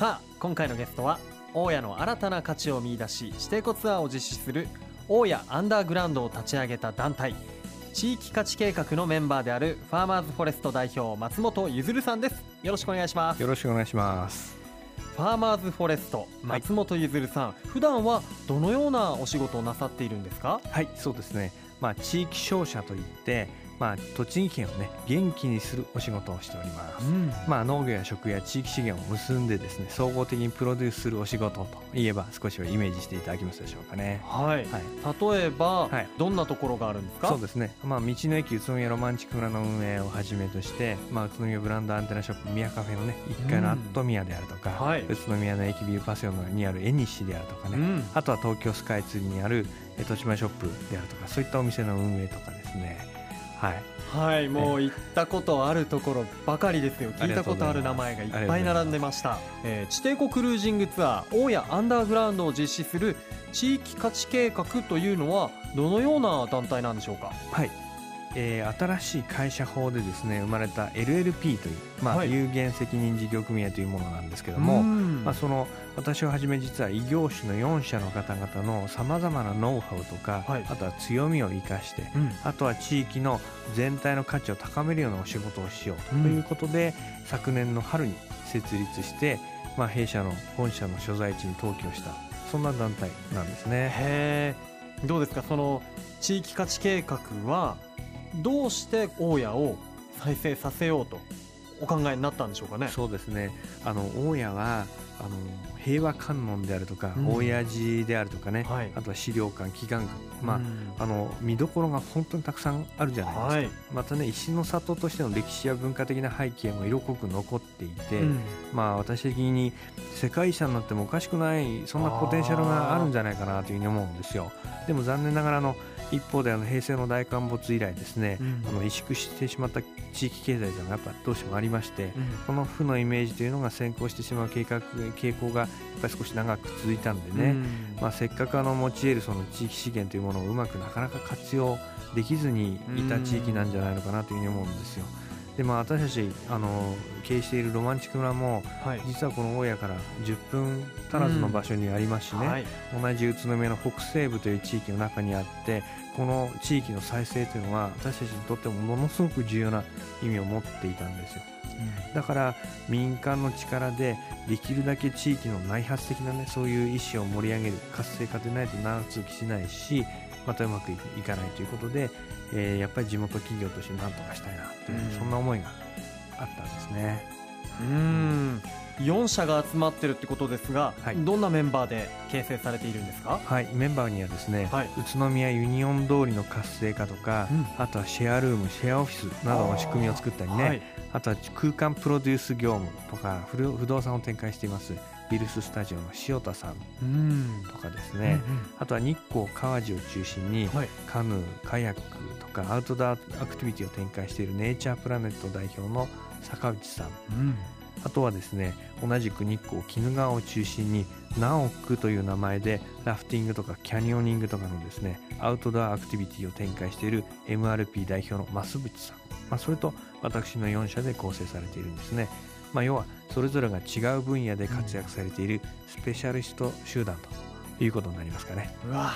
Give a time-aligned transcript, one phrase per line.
[0.00, 1.18] さあ今回のゲストは
[1.52, 4.66] 大家の新たな価値を見出し指定庫ツアーを実施する
[5.08, 7.34] 大家アンダーグラウンドを立ち上げた団体
[7.92, 12.42] 地域価値計画のメンバーであるファーマーズフォレスト代表松本ゆずるさんです。
[12.62, 13.42] よろしくお願いします。
[13.42, 14.56] よろしくお願いします。
[15.16, 20.62] ファーマーズフォレスト松本ゆずるさん、普段はどのようなお仕事をなさっているんですか？
[20.70, 21.52] はいそうですね。
[21.78, 23.48] まあ地域商社といって
[23.80, 34.20] まあ、栃木県をね元気にするお仕事をしております、うん、まあ、農業や食や地域資源を結んでですね総合的にプロデュースするお仕事といえば少しはイメージしていただけますでしょうかね。
[34.24, 37.28] はい、はい、例えば、はい、どんなところがあるんですか？
[37.28, 43.16] そうですね、まあ、道の駅宇都宮ロマンチック村の運営をはじめとして、まあ、宇都宮ブランドアンテナショップ宮カフェのね
[43.46, 49.66] 1階のアットミヤであるとか、うんはい、宇都宮の駅ビューパセオにあるエニシであるとかね、うん、あとは東京スカイツリーにある
[49.96, 53.19] 豊島ショップであるとかそういったお店の運営とかですね
[53.60, 53.82] はい。
[54.10, 57.12] はいもう行ったことあるところばかりですよ。
[57.12, 63.14] 聞いたことある名前がいっぱい並んでました、えー、地底湖クルージングツアー大谷アンダーグラウンドを実施する
[63.52, 67.32] 地域価値計画というのはどのような団体なんでしょうか？
[67.52, 67.70] はい
[68.36, 83.40] えー、新しい会社法でですね生まれた LLP という、まあ、はい、有限責任事業組合というものなんですけども、まあ、その私をはじめ実は異業種の4社の方々のさまざまなノウハウとか、はい、あとは強みを生かして、うん、あとは地域の
[83.74, 88.14] 全体の価値を高めるようなお仕事をしようということで、うん、昨年の春に
[88.46, 89.40] 設立して、
[89.76, 92.12] まあ、弊社の本社の所在地に登記をした
[92.50, 93.90] そんな団体なんですね。
[93.92, 94.54] へ
[95.04, 95.42] どうですか？
[95.42, 95.82] その
[96.20, 97.76] 地域価値計画は
[98.36, 99.76] どうして大家を
[100.18, 101.18] 再生させようと
[101.80, 102.88] お考えになったんでしょうかね？
[102.88, 103.50] そうですね。
[103.84, 104.86] あの大家は
[105.18, 105.30] あの
[105.78, 118.40] 平和観音であるとか、うん、親父であるとかね、はい、あとは資料館祈願館、まあ、うん、あの見どころが本当にたくさんあるじゃないですか、はい、またね石の里としての歴史や文化的な背景も色濃く残っていて、うん、
[118.74, 119.72] まあ私的に
[120.14, 124.52] 世界遺産になってもおかしくないそんなポテンシャルがあるんじゃないかなというふうに思うんですよ。
[124.86, 125.76] でも残念ながらの
[126.12, 129.80] 一方であの平成の大陥没以来ですね、うん、あの萎縮してしまった
[130.12, 132.12] 地域経済というのがやっぱどうしてもありまして、うん、
[132.46, 135.68] この負のイメージというのが先行してしまう計画傾向がやっ
[136.02, 141.78] ぱり少し長く続いたんでね、うん、まあ、せっかくあの持ち得るその地域資源というものをうまくなかなか活用
[142.14, 145.04] できずにいた地域なんじゃないのかなというふうに思うんですよ。
[145.56, 152.38] でまあ、私たちあの経営しているロマンチック村も、はい、実はこの大家から10分足らずの場所にありますしね、
[152.94, 153.02] うん。
[153.02, 155.82] はい、同じ宇都宮の北西部という地域の中にあって
[156.16, 159.84] この地域の再生というのは私たちにとってもものすごく重要な
[160.22, 161.59] 意味を持っていたんですよ、うん、
[162.14, 162.54] だから
[162.88, 164.18] 民間の力で
[164.48, 170.04] できるだけ地域の内発的なねそういう意思を盛り上げる活性化でないと長続きしないし
[170.46, 172.10] またうまくいかないということで、
[172.54, 175.68] えー、やっぱり地元企業として何とかしたいなという、うん、そんな思いが
[176.38, 177.39] あったんですね。
[177.80, 178.62] うん。
[179.00, 183.40] 4社が集まってるってことですが、はい、どんなメンバーで形成されているんですか？
[183.42, 183.68] はい。
[183.72, 190.82] メンバーにはですね、はい、宇都宮ユニオン通りの活性化とか、うん、あとはシェアルームシェアオフィスなどの仕組みを作ったりねあはい、
[191.14, 194.92] あとは空間プロデュース業務とか不動産を展開しています
[195.30, 196.74] ビルススタジオの塩田さん
[197.72, 200.68] とかですね、うんうん、あとは日光川地を中心に、
[201.06, 202.00] カヌーカヤック
[202.40, 206.08] とかアウトドアアクティビティを展開しているネイチャープラネット代表の
[206.42, 207.54] 坂内さん、うん。
[208.04, 208.74] あとはですね
[209.06, 211.06] 同じく日光鬼怒川を中心に
[211.38, 219.16] ナオックという名前でラフティングとかキャニオニングとかのですねアウトドアアクティビティを展開している MRP 代表の増渕さん、
[219.50, 222.28] まあ、それと私の4社で構成されているんですね、
[222.72, 227.16] まあ、要はそれぞれが違う分野で活躍されているスペシャリスト集団
[227.78, 228.74] ということになりますかね。
[228.86, 229.12] うわ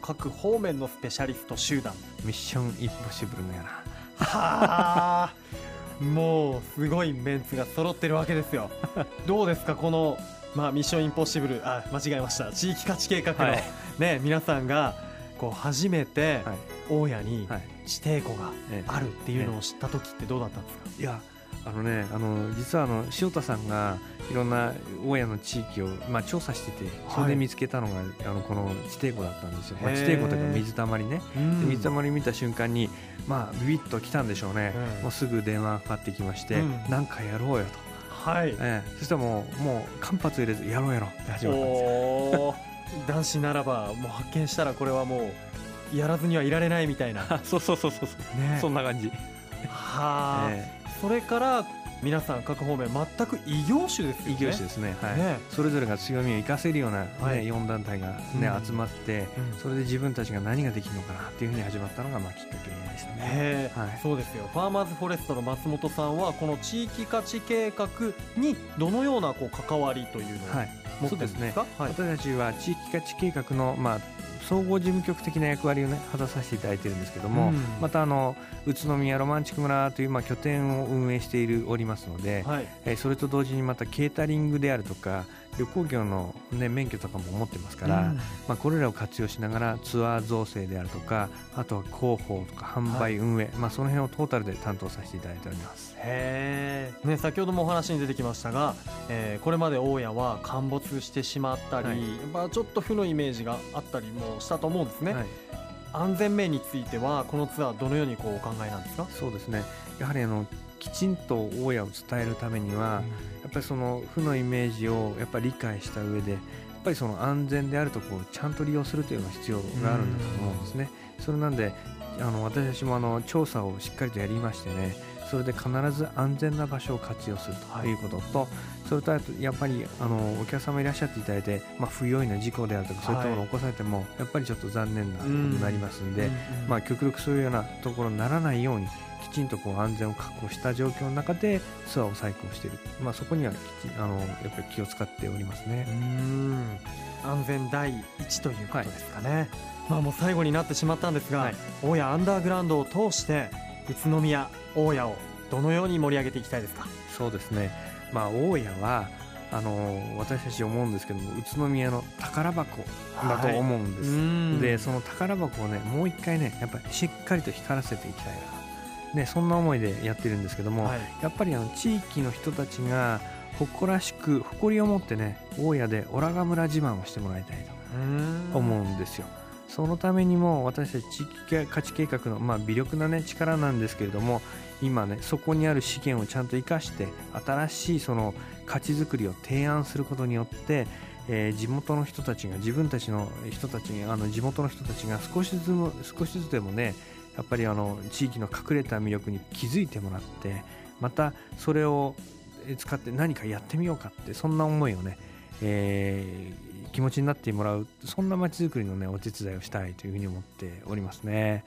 [0.00, 1.94] 各方面のスペシャリスト集団。
[2.24, 3.82] ミッションインポッシブルのような
[4.26, 5.34] はあ
[6.00, 8.70] もうすごいメンツが揃ってるわけですよ。
[9.26, 10.18] どうですかこの、
[10.54, 12.52] まあ、ミッションインポッシブルあ間違えました。
[12.52, 13.64] 地域価値計画の、はい、
[13.98, 14.94] ね、皆さんが
[15.38, 16.42] こう初めて
[16.88, 17.48] 大家に
[17.86, 18.52] 地底湖が
[18.86, 21.20] あるっていうのを知った時ってどうだったんですか、いや
[21.64, 23.98] あのねあの実はあの塩田さんが
[24.30, 24.72] いろんな
[25.06, 31.20] 大家の地域を、まあ、調査しててそれで見つけたのが、はい、あのこの地底湖だったんですよ、まあ、地底湖というか水たまりね、
[31.66, 32.88] 水たまり見た瞬間に、
[33.26, 37.92] まあ、ビビッと来たんでしょうね、もうすぐ電話がかかってきまして何、うん、かやろうよと。
[38.08, 42.54] はい、ええ、そしたらもうもう間髪入れずやろうやろうって始まったんですよ。
[43.08, 45.30] 男子ならばもう発見したらこれはも
[45.92, 47.26] うやらずにはいられないみたいな。
[47.42, 49.10] そうそうそうそう、ね、そんな感じ。
[49.68, 50.71] はあ、ええ
[51.02, 51.66] それから
[52.02, 54.32] 皆さん各方面全く異業種ですよね。
[54.32, 55.38] 異業種ですね,、はい、ね。
[55.50, 64.48] それぞれが強みを生かせるような、ねはい、4団体が、ね、うん、集まって、うん、それで自分たちが何ができるのかなっていうふうに始まったのがまあきっかけでしたね、はい、そうですよ。
[64.52, 67.88] ファーマーズフォレストの松本さんはこの地域価値計画
[68.36, 70.36] にどのようなこう関わりというのを
[71.02, 74.00] 持ってるんですか、はい、私たちは地域価値計画の、まあ、
[74.42, 78.36] 総合事務局的な役割を、ね、果たさせていただいているんですけども、うん、またあの
[78.66, 85.24] 宇都宮ロマンチック村という、まあ、拠点を運営しているおりますので、はい、えそれと同時にまたケータリングであるとか
[85.58, 95.94] 旅行業の、ね、免許とかも持ってますから、うん、まあ、これらを活用しながらツアー造成であるとかあとは広報とか販売運営、はい、まあ、その辺をトータルで担当させていただいております。
[95.98, 98.74] へね、先ほどもお話に出てきましたが、
[99.08, 101.98] えー、これまで大家は陥没してしまったり、はい、
[102.32, 105.14] まあ、ちょっと負のイメージがあったりもしたと思うんですね。
[105.14, 105.26] はい。
[105.94, 109.06] 安全面についてはこのツアーどのようにこうお考えなんですか？
[109.10, 109.62] そうですね。
[109.98, 110.46] やはりあの
[110.82, 113.04] きちんと大家を伝えるためには、
[113.42, 116.40] やっぱりその負のイメージをやっぱり理解した上でやっ
[116.82, 120.90] ぱりその安全であるところをちゃんと利用するというのが必要があるんだと思うんですね。
[121.20, 121.72] それなんで
[122.18, 124.96] あの私たちもあの調査をしっかりとやりましてね
[125.30, 127.94] それで必ず安全な場所を活用するとい。
[127.94, 128.48] うことと、はい、
[128.88, 136.28] それとやっぱりあのお客様いらっしゃっていただいて、まあ、不用意な事故であるとかそういったものを起こされても、やっぱりちょっと残念なことになりますんで、
[136.68, 138.88] まあ、極力そういうようなところにならないように
[139.32, 143.52] きちんとこう安全を確保した状況の中でツアーを再興している、まあ、そこには
[143.98, 145.86] あのやっぱり気を使っておりますね。
[147.24, 149.48] 安全第一ということですかね、はい、
[149.88, 153.48] まあ、もう最後になってしまったんですが、はい、大谷アンダーグラウンドを通して
[153.88, 155.16] 宇都宮大家を
[155.50, 156.86] どのように盛り上げていきたいですか？
[157.16, 157.70] そうですね、
[158.12, 159.08] まあ、大家は
[159.50, 162.84] あの私たち思うんですけども宇都宮の宝箱
[163.22, 168.40] だと思うんです、はい、でその宝箱をねもう一回ねやっぱりしっかりと光らせていきたいな
[169.14, 173.20] ね、そんな思いでやってるんですけども、はい、やっぱりあの地域の人たちが
[173.58, 177.56] 誇らしく誇りを持ってね大家でオラガ村自慢をしてもらいたい
[178.52, 179.26] と思うんですよ。
[179.68, 184.42] そのためにも私たち地域価値計画の、まあ、微力な、ね、力なんですけれども
[184.82, 187.08] 今ねそこにある資源をちゃんと生かして
[187.46, 188.34] 新しいその
[188.66, 190.86] 価値づくりを提案することによって
[191.28, 196.94] えー、地元の人たちが自分たちの人たちにあの地元の人たちが少しずつも少しずつでもね
[197.36, 200.62] やっぱりあの地域の隠れた魅力に気づいてもらって
[201.00, 202.14] またそれを
[202.76, 205.18] 使って何かやってみようかってそんな思いをね、
[205.62, 211.64] えー、気持ちになってもらうそんな街づくりのねお手伝いをしたいというふうに思っておりますね。